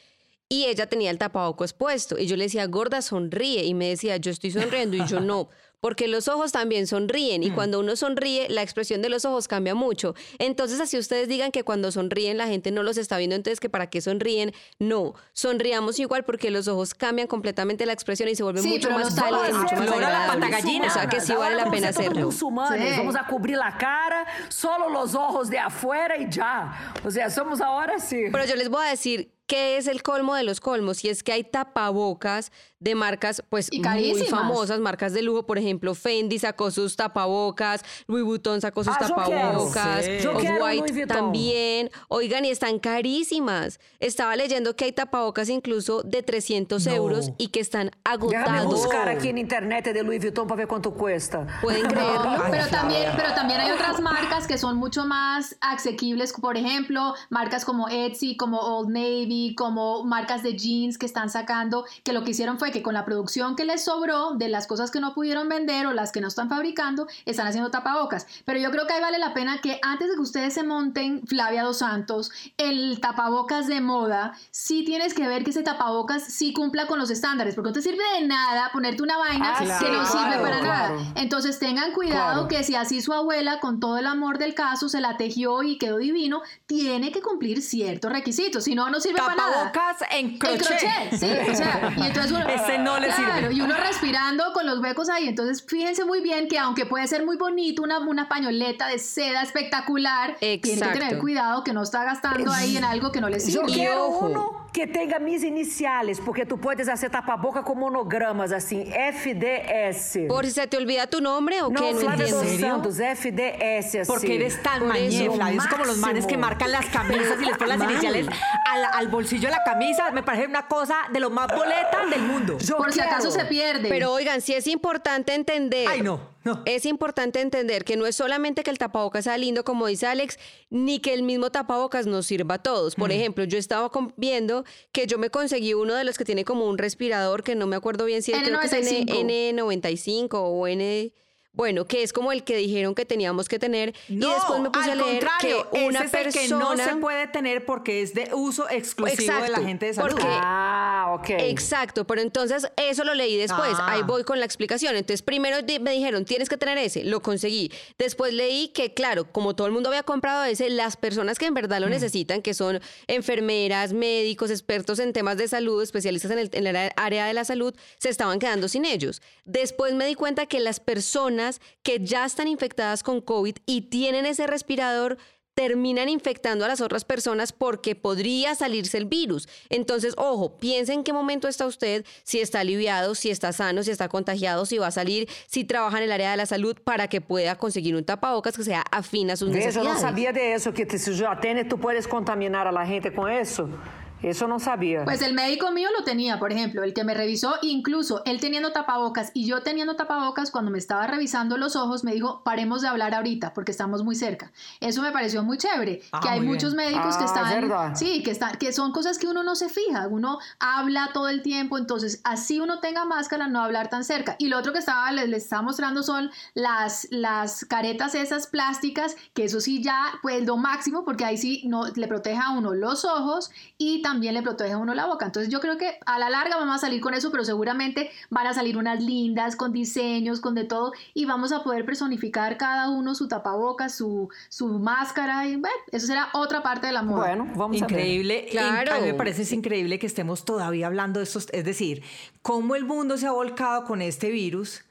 [0.53, 2.19] y ella tenía el tapabocas puesto.
[2.19, 3.65] Y yo le decía, gorda, sonríe.
[3.65, 4.97] Y me decía, yo estoy sonriendo.
[4.97, 5.49] Y yo no.
[5.81, 7.43] Porque los ojos también sonríen.
[7.43, 10.15] Y cuando uno sonríe, la expresión de los ojos cambia mucho.
[10.39, 13.71] Entonces, así ustedes digan que cuando sonríen la gente no los está viendo, entonces que
[13.71, 14.53] para qué sonríen.
[14.79, 18.91] No, sonriamos igual porque los ojos cambian completamente la expresión y se vuelven Sí, mucho
[18.91, 20.87] más pálidos mucho más agradables.
[20.87, 22.27] O sea que sí vale la pena hacerlo.
[22.27, 22.95] muçulmanos, Sí.
[22.99, 26.95] vamos a cubrir la cara, solo los ojos de afuera y ya.
[27.05, 28.25] O sea, somos ahora sí.
[28.31, 31.05] Pero yo les voy a decir qué es el colmo de los colmos.
[31.05, 35.45] Y es que hay tapabocas de marcas pues Y muy famosas, marcas de lujo.
[35.47, 40.27] Por ejemplo, Fendi sacó sus tapabocas, Louis Vuitton sacó sus Ah, tapabocas, Sí.
[40.27, 41.09] Off-White Vuitton.
[41.09, 41.91] también.
[42.09, 43.79] Oigan, y están carísimas.
[44.01, 46.93] Estaba leyendo que hay tapabocas incluso de 300 No.
[46.93, 48.67] euros y que están Déjame agotados.
[48.67, 51.47] buscar aqui na internet de Louis Vuitton para ver quanto cuesta.
[51.61, 52.39] ¿Pueden creerlo?
[52.39, 57.15] No, pero también, pero también hay otras marcas que son mucho más asequibles, por ejemplo,
[57.29, 62.25] marcas como Etsy, como Old Navy, como marcas de jeans que están sacando, que lo
[62.25, 65.15] que hicieron fue que con la producción que les sobró de las cosas que no
[65.15, 68.27] pudieron vender o las que no están fabricando, están haciendo tapabocas.
[68.45, 71.27] Pero yo creo que ahí vale la pena que antes de que ustedes se monten,
[71.27, 76.53] Flavia Dos Santos, el tapabocas de moda, sí tienes que ver que ese tapabocas sí
[76.53, 79.65] cumpla con los estándares, porque no te sirve de nada ponerte una vaina Ah, que
[79.67, 80.97] no claro, sirve para claro.
[80.97, 81.13] nada.
[81.17, 85.01] Entonces tengan cuidado que si así su abuela, con todo el amor del caso, se
[85.01, 88.65] la tejió y quedó divino, tiene que cumplir ciertos requisitos.
[88.65, 90.67] Si no, no sirve para tapabocas en crochet.
[90.67, 93.55] crochet, sí, o sea, y entonces uno, Ese no le claro, sirve.
[93.55, 97.25] y uno respirando con los huecos ahí, entonces fíjense muy bien que aunque puede ser
[97.25, 100.99] muy bonito una, una pañoleta de seda espectacular, tiene que Exacto.
[100.99, 103.71] tener cuidado que no está gastando ahí en algo que no le Yo sirve.
[103.71, 104.27] Y quiero ojo.
[104.27, 110.27] uno que tenga mis iniciales, porque tú puedes hacer tapaboca con monogramas así, FDS.
[110.29, 112.79] Por si se te olvida tu nombre o no, qué, no Flávia entiendo.
[112.83, 112.97] dos.
[112.97, 114.07] Santos, FDS así.
[114.07, 115.33] Porque eres tan Flavio.
[115.61, 118.27] Es como los manes que marcan las camisas y les ponen las iniciales
[118.67, 120.11] al, al bolsillo de la camisa.
[120.13, 122.59] Me parece una cosa de lo más boleta del mundo.
[122.59, 123.15] Yo Por si quiero.
[123.15, 123.89] acaso se pierde.
[123.89, 125.89] Pero oigan, sí es importante entender.
[125.89, 126.63] Ay, no, no.
[126.65, 130.39] Es importante entender que no es solamente que el tapabocas sea lindo, como dice Alex,
[130.71, 132.97] ni que el mismo tapabocas nos sirva a todos.
[132.97, 133.01] Mm.
[133.01, 136.67] Por ejemplo, yo estaba viendo que yo me conseguí uno de los que tiene como
[136.69, 140.29] un respirador, que no me acuerdo bien si es, creo que es N- N95.
[140.29, 141.13] N95 o N...
[141.53, 143.93] Bueno, que es como el que dijeron que teníamos que tener.
[144.09, 146.71] No, y después me puse al a leer contrario, que una ese es el persona...
[146.71, 149.95] que no se puede tener porque es de uso exclusivo de la Exacto, gente de
[149.95, 150.11] salud.
[150.13, 151.31] porque- Ah, ok.
[151.41, 153.73] Exacto, pero entonces eso lo leí después.
[153.75, 153.93] Ah.
[153.93, 154.95] Ahí voy con la explicación.
[154.95, 157.73] Entonces, primero me dijeron, tienes que tener ese, lo conseguí.
[157.99, 161.55] Después leí que, claro, como todo el mundo había comprado ese, las personas que en
[161.55, 161.91] verdad lo Mm.
[161.91, 166.91] necesitan, que son enfermeras, médicos, expertos en temas de salud, especialistas en el, en el
[166.97, 169.21] área de la salud, se estaban quedando sin ellos.
[169.45, 171.40] Después me di cuenta que las personas
[171.83, 175.19] que ya están infectadas con COVID y tienen ese respirador,
[175.55, 179.49] terminan infectando a las otras personas porque podría salirse el virus.
[179.69, 183.91] Entonces, ojo, piensa en qué momento está usted, si está aliviado, si está sano, si
[183.91, 187.09] está contagiado, si va a salir, si trabaja en el área de la salud para
[187.09, 189.85] que pueda conseguir un tapabocas que sea afín a sus necesidades.
[189.85, 193.31] não sabia de eso, que si já tienes, tú puedes contaminar a la gente con
[193.31, 193.69] eso.
[194.23, 195.05] Eso no sabía.
[195.05, 198.73] Pues el médico mío lo tenía, por ejemplo, el que me revisó, incluso él teniendo
[198.73, 202.89] tapabocas y yo teniendo tapabocas, cuando me estaba revisando los ojos, me dijo, paremos de
[202.89, 204.53] hablar ahorita porque estamos muy cerca.
[204.81, 206.89] Eso me pareció muy chévere, Ah, que hay muchos bien.
[206.91, 207.95] médicos que Ah, están, verdad.
[207.95, 211.41] sí, que están, que son cosas que uno no se fija, uno habla todo el
[211.43, 214.37] tiempo, entonces así uno tenga máscara, no hablar tan cerca.
[214.39, 219.17] Y lo otro que estaba, les, les estaba mostrando son las, las caretas esas plásticas,
[219.33, 222.75] que eso sí ya, pues lo máximo, porque ahí sí no, le protege a uno
[222.75, 225.27] los ojos y también le protege a uno la boca.
[225.27, 228.47] Entonces yo creo que a la larga vamos a salir con eso, pero seguramente van
[228.47, 232.91] a salir unas lindas, con diseños, con de todo, y vamos a poder personificar cada
[232.91, 237.27] uno su tapabocas, su, su máscara, y bueno, eso será otra parte de la moda.
[237.27, 237.93] Bueno, vamos a ver.
[237.93, 238.47] Increíble.
[238.51, 238.95] Claro.
[238.95, 242.03] A mí me parece es increíble que estemos todavía hablando de estos, es decir,
[242.43, 244.83] cómo el mundo se ha volcado con este virus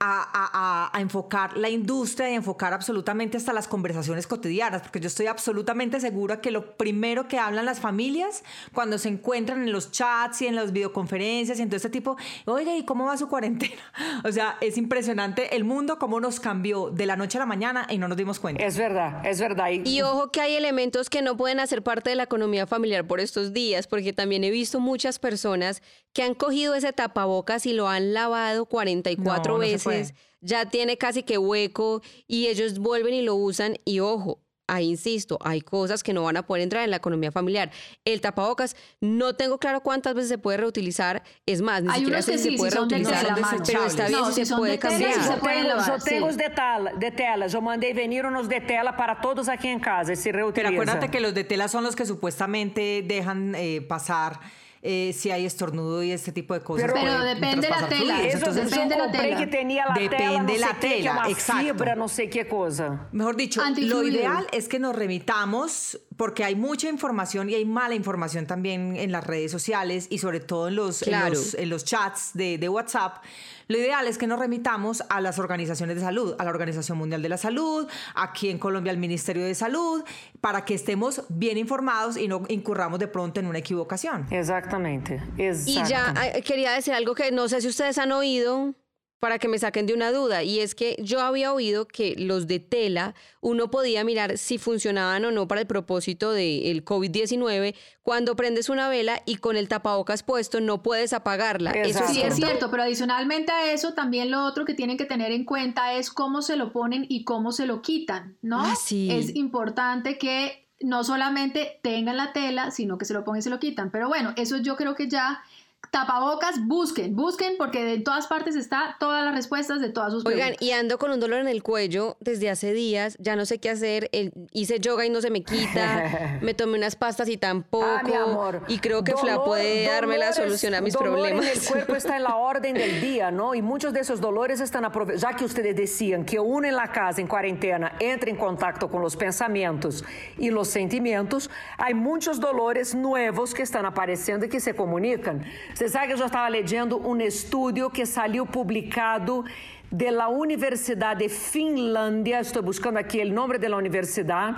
[0.00, 0.50] a, a-
[0.88, 5.26] a- a enfocar la industria y enfocar absolutamente hasta las conversaciones cotidianas, porque yo estoy
[5.26, 10.40] absolutamente segura que lo primero que hablan las familias cuando se encuentran en los chats
[10.42, 13.76] y en las videoconferencias y en todo este tipo, oiga, ¿y cómo va su cuarentena?
[14.24, 17.86] O sea, es impresionante el mundo cómo nos cambió de la noche a la mañana
[17.90, 18.64] y no nos dimos cuenta.
[18.64, 19.68] Es verdad, es verdad.
[19.70, 23.06] Y- Y ojo que hay elementos que no pueden hacer parte de la economía familiar
[23.06, 25.82] por estos días, porque también he visto muchas personas
[26.12, 30.14] que han cogido ese tapabocas y lo han lavado 44 No, no veces, puede.
[30.40, 34.40] ya tiene casi que hueco y ellos vuelven y lo usan y ojo.
[34.72, 37.72] Ahí insisto, hay cosas que no van a poder entrar en la economía familiar.
[38.04, 41.24] El tapabocas, no tengo claro cuántas veces se puede reutilizar.
[41.44, 43.34] Es más, ni Hay siquiera unos sé que si sí, se puede reutilizar.
[43.66, 45.24] pero está bien No, si se puede tela, cambiar.
[45.24, 46.14] se pueden lavar, sí.
[46.20, 47.46] os de tela, de tela.
[47.48, 50.14] Eu mandei venir unos de tela para todos aqui em casa.
[50.14, 50.70] Se Pero reutiliza.
[50.70, 54.38] acuérdate que los de tela son los que supuestamente dejan eh, pasar
[54.82, 56.90] eh, si hay estornudo y este tipo de cosas.
[56.90, 58.14] Pero- Pero depende de la tela.
[58.16, 58.20] fluidos.
[58.26, 59.36] Eso Entonces, depende de la tela.
[59.36, 61.62] que tinha la tela, Depende não sei la tela, uma exacto.
[61.64, 63.08] fibra, não sei que coisa.
[63.12, 67.94] Mejor dicho, lo ideal es que nos remitamos, porque hay mucha información y hay mala
[67.94, 71.30] información también en las redes sociales y sobre todo en los, en Claro.
[71.30, 73.24] los, en los chats de, de WhatsApp.
[73.68, 77.22] Lo ideal es que nos remitamos a las organizaciones de salud, a la Organización Mundial
[77.22, 80.04] de la Salud, aquí en Colombia al Ministerio de Salud,
[80.42, 84.26] para que estemos bien informados y no incurramos de pronto en una equivocación.
[84.30, 85.22] Exatamente.
[85.38, 88.74] Y ya eh, quería decir algo que no sé si ustedes han oído
[89.20, 92.46] para que me saquen de una duda y es que yo había oído que los
[92.46, 98.34] de tela uno podía mirar si funcionaban o no para el propósito del COVID-19 cuando
[98.34, 101.70] prendes una vela y con el tapabocas puesto no puedes apagarla.
[101.72, 102.12] Eso Exacto.
[102.14, 102.46] Sí, es cierto.
[102.46, 106.10] cierto, pero adicionalmente a eso, también lo otro que tienen que tener en cuenta es
[106.10, 108.62] cómo se lo ponen y cómo se lo quitan, ¿no?
[108.62, 109.10] Ah, sí.
[109.10, 113.50] Es importante que no solamente tengan la tela, sino que se lo pongan y se
[113.50, 113.90] lo quitan.
[113.90, 115.42] Pero bueno, eso yo creo que ya
[115.90, 120.40] tapabocas, busquen, busquen porque de todas partes está todas las respuestas de todas sus Oigan,
[120.50, 120.62] preguntas.
[120.66, 123.70] y ando con un dolor en el cuello desde hace días, ya no sé qué
[123.70, 127.86] hacer, el- hice yoga y no se me quita, me tomé unas pastas y tampoco,
[127.86, 128.62] Ah, mi amor.
[128.68, 131.44] y creo que Fla puede darme la solución a mis dolor problemas.
[131.46, 133.54] en el cuerpo está en la orden del día, ¿no?
[133.56, 135.22] Y muchos de esos dolores están aprovechados.
[135.22, 139.02] Ya que ustedes decían que uno en la casa, en cuarentena, entra en contacto con
[139.02, 140.04] los pensamientos
[140.38, 145.44] y los sentimientos, hay muchos dolores nuevos que están apareciendo y que se comunican.
[145.74, 149.44] Você sabe que eu já estava lendo um estudo que saiu publicado
[149.90, 154.56] de la Universidad de Finlândia, estou buscando aqui o nome da universidade,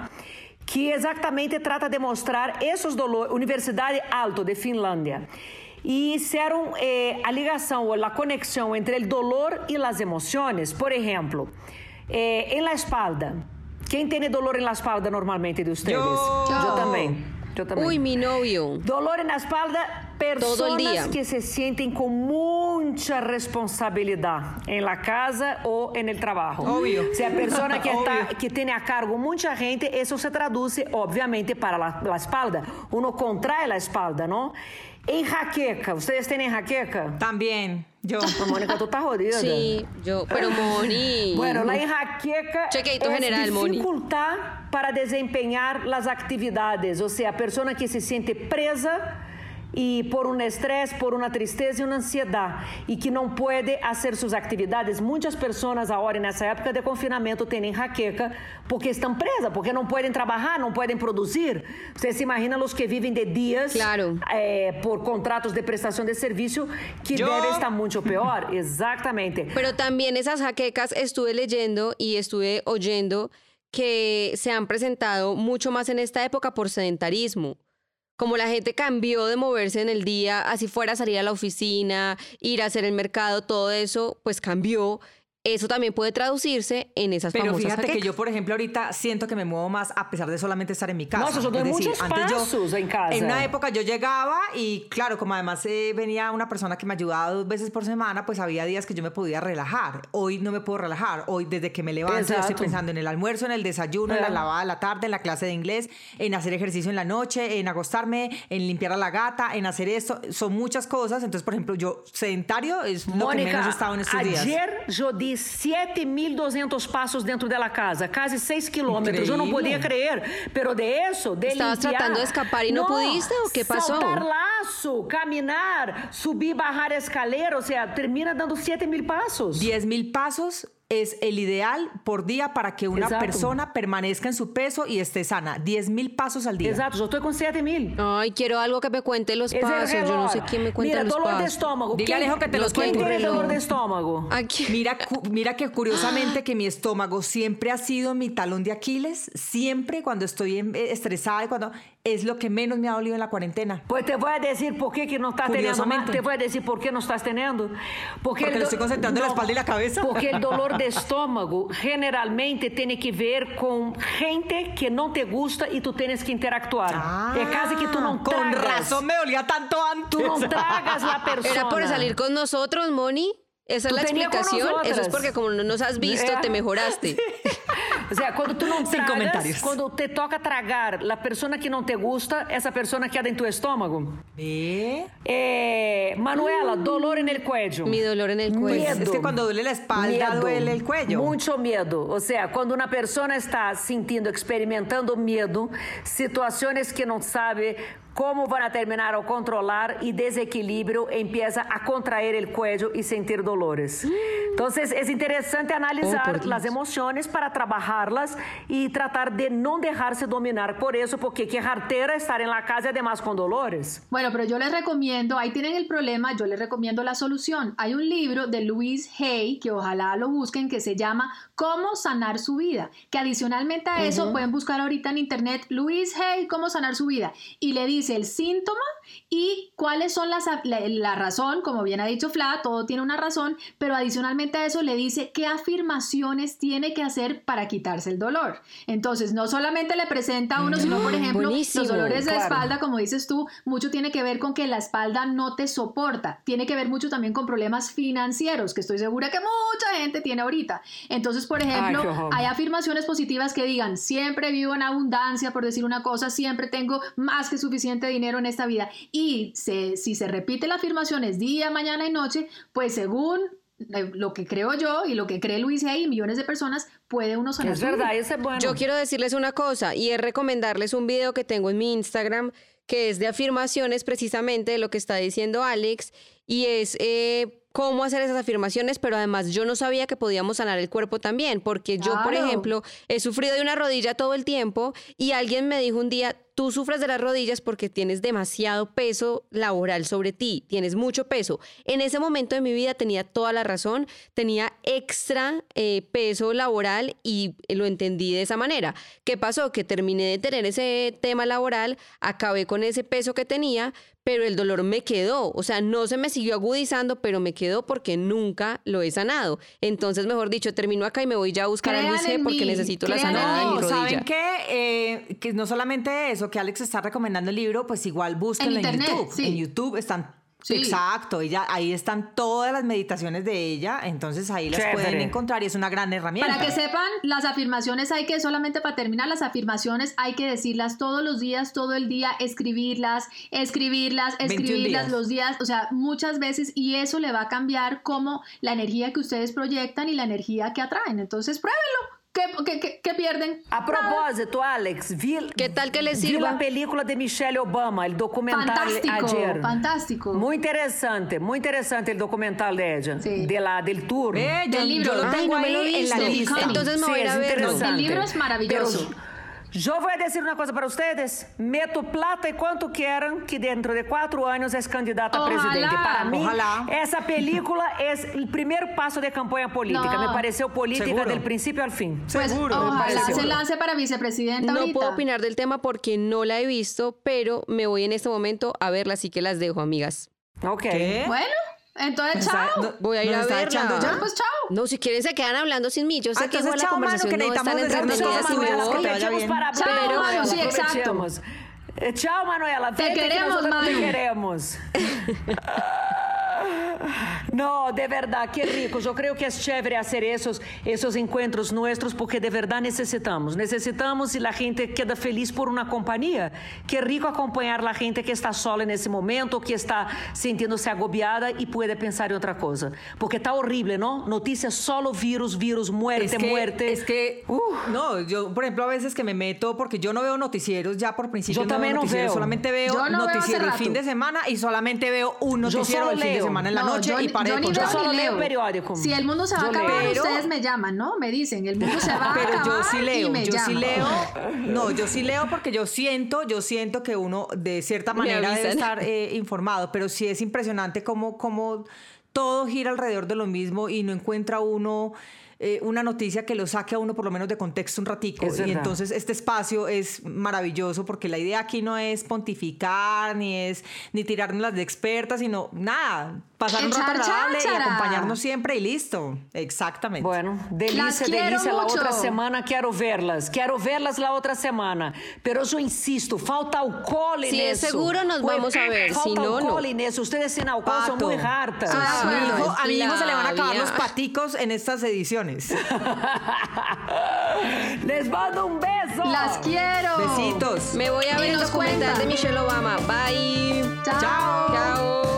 [0.66, 5.28] que exatamente trata de mostrar esses dolores, Universidade Alto de Finlândia.
[5.84, 10.72] E hicieron eh, a ligação ou a conexão entre o dolor e as emoções.
[10.72, 11.48] Por exemplo,
[12.08, 13.36] eh, em la espalda.
[13.90, 15.98] Quem tem dolor em la espalda normalmente de ustedes?
[15.98, 16.66] Yo.
[16.68, 17.24] Eu também.
[17.56, 17.84] Eu também.
[17.84, 18.78] Uy, mi novio.
[18.78, 20.01] Dolor en la espalda.
[20.22, 26.62] Personas que se sienten con mucha responsabilidad en la casa o en el trabajo.
[26.62, 27.02] Obvio.
[27.12, 31.56] Si la persona que, está, que tiene a cargo mucha gente, eso se traduce obviamente
[31.56, 32.62] para la, la espalda.
[32.90, 34.52] Uno contrae la espalda, ¿no?
[35.06, 37.18] En jaqueca, ¿ustedes tienen jaqueca?
[37.18, 38.20] También, yo.
[38.46, 39.38] Mónica, tú estás jodida.
[39.40, 41.34] Sí, yo, pero Moni.
[41.36, 43.72] Bueno, la enjaqueca Chequeito es general, Moni.
[43.72, 44.36] dificultad
[44.70, 47.00] para desempeñar las actividades.
[47.00, 49.21] O sea, persona que se siente presa
[49.74, 52.56] y por un estrés, por una tristeza y una ansiedad
[52.86, 55.00] y que no puede hacer sus actividades.
[55.00, 58.32] Muchas personas ahora en esa época de confinamiento tienen jaqueca
[58.68, 61.64] porque están presas, porque no pueden trabajar, no pueden producir.
[61.94, 64.18] Ustedes se imaginan los que viven de días Claro.
[64.34, 66.68] eh, por contratos de prestación de servicio
[67.06, 68.48] que Yo- debe estar mucho peor.
[68.54, 69.48] Exactamente.
[69.54, 73.30] Pero también esas jaquecas estuve leyendo y estuve oyendo
[73.70, 77.56] que se han presentado mucho más en esta época por sedentarismo.
[78.16, 82.18] Como la gente cambió de moverse en el día, así fuera salir a la oficina,
[82.40, 85.00] ir a hacer el mercado, todo eso, pues cambió.
[85.44, 88.06] Eso también puede traducirse en esas Pero famosas fíjate que jaquecas.
[88.06, 90.96] yo, por ejemplo, ahorita siento que me muevo más a pesar de solamente estar en
[90.96, 91.24] mi casa.
[91.24, 93.12] No, eso son Es decir, muchos antes yo- pasos en casa.
[93.16, 96.94] En una época yo llegaba y, claro, como además eh, venía una persona que me
[96.94, 100.02] ayudaba dos veces por semana, pues había días que yo me podía relajar.
[100.12, 101.24] Hoy no me puedo relajar.
[101.26, 104.22] Hoy, desde que me levanto, yo estoy pensando en el almuerzo, en el desayuno, en
[104.22, 107.04] la lavada de la tarde, en la clase de inglés, en hacer ejercicio en la
[107.04, 110.20] noche, en acostarme, en limpiar a la gata, en hacer esto.
[110.30, 111.24] Son muchas cosas.
[111.24, 114.42] Entonces, por ejemplo, yo sedentario es lo que menos he estado en estos días.
[114.42, 119.26] ayer yo di 7.200 pasos dentro de la casa, casi 6 kilómetros.
[119.26, 119.78] Yo no Increíble.
[119.78, 123.50] podía creer, pero de eso, de ¿Estabas limpiar- tratando de escapar y no pudiste, o
[123.52, 123.98] qué pasó?
[124.00, 129.58] Saltar lazo, caminar, subir, bajar escalera, o sea, termina dando 7.000 pasos.
[129.58, 130.68] 10 mil pasos
[131.00, 133.24] es el ideal por día para que una Exacto.
[133.24, 135.58] persona permanezca en su peso y esté sana.
[135.58, 136.70] 10 mil pasos al día.
[136.70, 137.94] Exacto, yo estoy con 7.000.
[137.98, 139.90] Ay, quiero algo que me cuente los Es pasos.
[139.92, 141.52] Yo no sé quién me cuenta Mira, los dolor de pasos.
[141.54, 141.94] estómago.
[141.96, 143.08] Dile a ¿Quién- Alejo que te los los ¿Quién cuente.
[143.16, 144.28] tiene dolor de estómago?
[144.30, 144.66] Aquí.
[144.70, 144.98] Mira,
[145.30, 150.24] mira que curiosamente que mi estómago siempre ha sido mi talón de Aquiles, siempre cuando
[150.24, 151.72] estoy eh, estresada y cuando
[152.04, 153.84] es lo que menos me ha dolido en la cuarentena.
[153.86, 156.10] Pues te voy a decir por qué que no estás teniendo más.
[156.10, 157.68] Te voy a decir por qué no estás teniendo.
[158.24, 160.02] Porque, Porque lo do- estoy concentrando en la espalda y la cabeza.
[160.02, 165.68] Porque el dolor de estómago generalmente tiene que ver con gente que no te gusta
[165.70, 166.92] y tú tienes que interactuar.
[167.38, 168.78] es casi que tú no Ah, Con tragas.
[168.80, 170.10] razón me dolía tanto antes.
[170.10, 171.54] Tú no tragas la persona.
[171.54, 173.32] ¿Era por salir con nosotros, Moni?
[173.64, 174.68] ¿Esa es la explicación?
[174.84, 176.36] Eso es porque como no nos has visto, Eh.
[176.42, 177.16] te mejoraste.
[178.12, 179.60] O sea, cuando tú no Sin tragas, comentarios.
[179.60, 183.44] cuando te toca tragar la persona que no te gusta, esa persona queda en tu
[183.44, 184.12] estómago.
[184.36, 185.06] ¿Ve?
[185.24, 187.86] Eh, Manuela, dolor en el cuello.
[187.86, 188.84] Mi dolor en el cuello.
[188.84, 190.40] Pues es que cuando duele la espalda, Miedo.
[190.40, 191.22] duele el cuello.
[191.22, 192.06] Mucho miedo.
[192.08, 195.70] O sea, cuando una persona está sintiendo, experimentando miedo,
[196.04, 197.76] situaciones que no sabe
[198.14, 203.42] cómo van a terminar o controlar y desequilibrio empieza a contraer el cuello y sentir
[203.42, 204.06] dolores.
[204.50, 206.46] Entonces es interesante Oh, analizar Dios.
[206.46, 208.36] las emociones para trabajarlas
[208.68, 212.90] y tratar de no dejarse dominar por eso, porque qué jartera estar en la casa
[212.90, 214.06] además con dolores.
[214.10, 217.74] Bueno, pero yo les recomiendo, ahí tienen el problema, yo les recomiendo la solución.
[217.78, 222.38] Hay un libro de Louise Hay, que ojalá lo busquen, que se llama Cómo sanar
[222.38, 226.94] su vida, que adicionalmente a eso pueden buscar ahorita en internet Louise Hay, Cómo sanar
[226.94, 228.80] su vida, y le dice el síntoma
[229.34, 233.16] y cuáles son las, la, la razón, como bien ha dicho Fla, todo tiene una
[233.16, 238.18] razón, pero adicionalmente a eso le dice qué afirmaciones tiene que hacer para quitarse el
[238.18, 238.60] dolor.
[238.86, 242.42] Entonces, no solamente le presenta a uno, sino por ejemplo, buenísimo, los dolores de claro.
[242.42, 246.40] espalda, como dices tú, mucho tiene que ver con que la espalda no te soporta.
[246.44, 250.42] Tiene que ver mucho también con problemas financieros, que estoy segura que mucha gente tiene
[250.42, 250.82] ahorita.
[251.08, 252.30] Entonces, por ejemplo, horror.
[252.32, 257.00] hay afirmaciones positivas que digan, siempre vivo en abundancia, por decir una cosa, siempre tengo
[257.16, 258.90] más que suficiente suficiente dinero en esta vida.
[259.12, 259.21] Y
[259.54, 263.40] se, si se repite la afirmación es día, mañana y noche, pues según
[263.94, 267.36] eh, lo que creo yo y lo que cree Luis y millones de personas, puede
[267.36, 267.72] uno sanar.
[267.74, 268.60] Es verdad, ese es bueno.
[268.60, 272.52] Yo quiero decirles una cosa y es recomendarles un video que tengo en mi Instagram
[272.86, 276.12] que es de afirmaciones precisamente de lo que está diciendo Alex
[276.46, 280.78] y es eh, cómo hacer esas afirmaciones, pero además yo no sabía que podíamos sanar
[280.78, 284.92] el cuerpo también, porque yo, por ejemplo, he sufrido de una rodilla todo el tiempo
[285.16, 289.44] y alguien me dijo un día, tú sufres de las rodillas porque tienes demasiado peso
[289.50, 291.60] laboral sobre ti, tienes mucho peso.
[291.84, 297.16] En ese momento de mi vida tenía toda la razón, tenía extra eh, peso laboral
[297.22, 298.94] y lo entendí de esa manera.
[299.24, 299.72] ¿Qué pasó?
[299.72, 304.54] Que terminé de tener ese tema laboral, acabé con ese peso que tenía, pero el
[304.54, 308.80] dolor me quedó, o sea, no se me siguió agudizando, pero me quedó porque nunca
[308.84, 309.58] lo he sanado.
[309.80, 312.64] Entonces, mejor dicho, termino acá y me voy ya a buscar a Luis porque mí,
[312.66, 313.96] necesito la sanada de mi No, rodilla.
[313.96, 314.42] ¿saben qué?
[314.68, 318.84] Eh, que no solamente eso, que Alex está recomendando el libro, pues igual búsquenlo en,
[318.84, 319.32] internet, YouTube.
[319.32, 319.46] sí.
[319.46, 320.34] En YouTube están...
[320.64, 320.74] Sí.
[320.76, 324.94] Exacto, ella, ahí están todas las meditaciones de ella, entonces ahí las Chévere.
[324.94, 326.54] pueden encontrar y es una gran herramienta.
[326.54, 330.98] Para que sepan, las afirmaciones hay que, solamente para terminar, las afirmaciones hay que decirlas
[330.98, 335.10] todos los días, todo el día, escribirlas, escribirlas, 21 escribirlas días.
[335.10, 339.12] los días, o sea, muchas veces y eso le va a cambiar como la energía
[339.12, 341.18] que ustedes proyectan y la energía que atraen.
[341.18, 342.21] Entonces, pruébenlo.
[342.34, 343.60] ¿Qué, qué- qué- qué pierden?
[343.70, 346.52] A propósito, Alex, vi, ¿Qué tal que les vi sirva?
[346.52, 349.60] la película de Michelle Obama, el documental Fantástico, ayer.
[349.60, 350.32] fantástico.
[350.32, 353.44] Muy interesante, muy interesante el documental de ella, Sí.
[353.44, 354.34] de la, del tour.
[354.38, 354.42] Yo,
[354.78, 355.12] Del libro.
[355.14, 356.56] yo lo Ay, tengo no me ahí lo en la lista.
[356.62, 357.86] Entonces me voy es a interesante.
[357.88, 359.06] El libro es maravilloso.
[359.10, 359.31] Pero
[359.72, 361.46] yo voy a decir una cosa para ustedes.
[361.58, 365.88] Meto plata y cuanto quieran que dentro de cuatro años es candidata a presidente.
[365.94, 366.86] Para mí, Ojalá.
[367.02, 370.12] esa película es el primer paso de campaña política.
[370.14, 370.20] No.
[370.20, 371.24] Me pareció política Seguro.
[371.30, 372.22] del principio al fin.
[372.32, 374.98] Pues Seguro, ojalá se lance para vicepresidenta No ahorita.
[374.98, 378.74] puedo opinar del tema porque no la he visto, pero me voy en este momento
[378.80, 380.30] a verla, así que las dejo, amigas.
[380.62, 380.82] Ok.
[380.82, 381.24] ¿Qué?
[381.26, 381.46] Bueno,
[381.96, 382.68] entonces chao.
[382.82, 383.68] no- Voy a ir nos a está verla.
[383.70, 384.16] echando ya.
[384.18, 384.46] Pues chao.
[384.70, 386.20] No, si quieren se quedan hablando sin mí.
[386.20, 388.24] Yo sé Ah, que entonces, igual la chao, Manu, conversación que no es tan entretenida
[388.26, 389.02] cosas, si me Manuela, que voy.
[389.02, 389.48] te vaya Aprovechemos bien.
[389.50, 389.84] para hablar.
[389.84, 391.26] Chao, pero Manu, sí, exacto.
[391.96, 392.94] Eh, Chao, Manuela.
[392.94, 394.00] Te Vete que queremos, nosotros te Manu.
[394.00, 394.78] queremos.
[397.52, 398.98] No, de verdad, qué rico.
[398.98, 403.56] Yo creo que es chévere hacer esos, esos encuentros nuestros porque de verdad necesitamos.
[403.56, 406.50] Necesitamos y la gente queda feliz por una compañía.
[406.86, 410.88] Qué rico acompañar a la gente que está sola en ese momento, que está sintiéndose
[410.90, 412.90] agobiada y puede pensar en otra cosa.
[413.18, 414.26] Porque está horrible, ¿no?
[414.26, 416.92] Noticias solo virus, virus, muerte, es que, muerte.
[416.92, 417.44] Es que,
[417.90, 421.14] no, yo, por ejemplo, a veces que me meto, porque yo no veo noticieros ya
[421.14, 421.62] por principio.
[421.62, 422.32] Yo también veo no veo.
[422.32, 423.78] Solamente veo no veo noticiero el rato.
[423.78, 426.94] fin de semana y solamente veo un noticiero el fin de semana en la No,
[426.94, 428.38] noche yo y ni- paré yo veo solo leo leo.
[428.38, 428.96] periódico.
[428.96, 430.22] Si el mundo se va a Yo acabar, leo.
[430.22, 431.18] ustedes me llaman, ¿no?
[431.18, 432.66] Me dicen, el mundo se va a Pero acabar.
[432.66, 434.06] yo sí y leo, me yo sí leo.
[434.72, 438.70] No, yo sí leo porque yo siento, yo siento que uno de cierta manera debe
[438.70, 441.84] estar eh, informado, pero sí es impresionante cómo, cómo
[442.32, 445.12] todo gira alrededor de lo mismo y no encuentra uno
[445.64, 448.44] eh, una noticia que lo saque a uno por lo menos de contexto un ratico.
[448.46, 448.78] Es y verdad.
[448.78, 454.24] entonces este espacio es maravilloso porque la idea aquí no es pontificar, ni es ni
[454.24, 459.36] tirarnos las de expertas, sino nada, pasar un rato agradable y acompañarnos siempre y listo.
[459.52, 460.26] Exactamente.
[460.26, 461.72] Bueno, delicia, Las quiero delicia.
[461.72, 461.94] La mucho.
[461.96, 463.50] otra semana quero verlas.
[463.50, 465.12] Quero verlas la otra semana.
[465.42, 467.88] Pero yo insisto, falta alcohol en Si es eso.
[467.92, 469.12] seguro, nos Pues, vamos a ver.
[469.12, 469.56] Falta Si no, no.
[469.58, 470.22] alcohol en eso.
[470.22, 471.90] Ustedes sin alcohol son muy hartas.
[471.92, 473.90] Ah, a, mi bueno, hijo, es a mi hijo se le van a acabar los
[473.90, 475.74] paticos en estas ediciones.
[478.06, 479.24] Les mando un beso.
[479.24, 480.16] Las quiero.
[480.18, 480.94] Besitos.
[480.94, 482.18] Me voy a ver el documental cuentan.
[482.18, 482.96] de Michelle Obama.
[483.06, 483.82] Bye.
[484.04, 484.20] Chao.
[484.20, 485.31] Chao.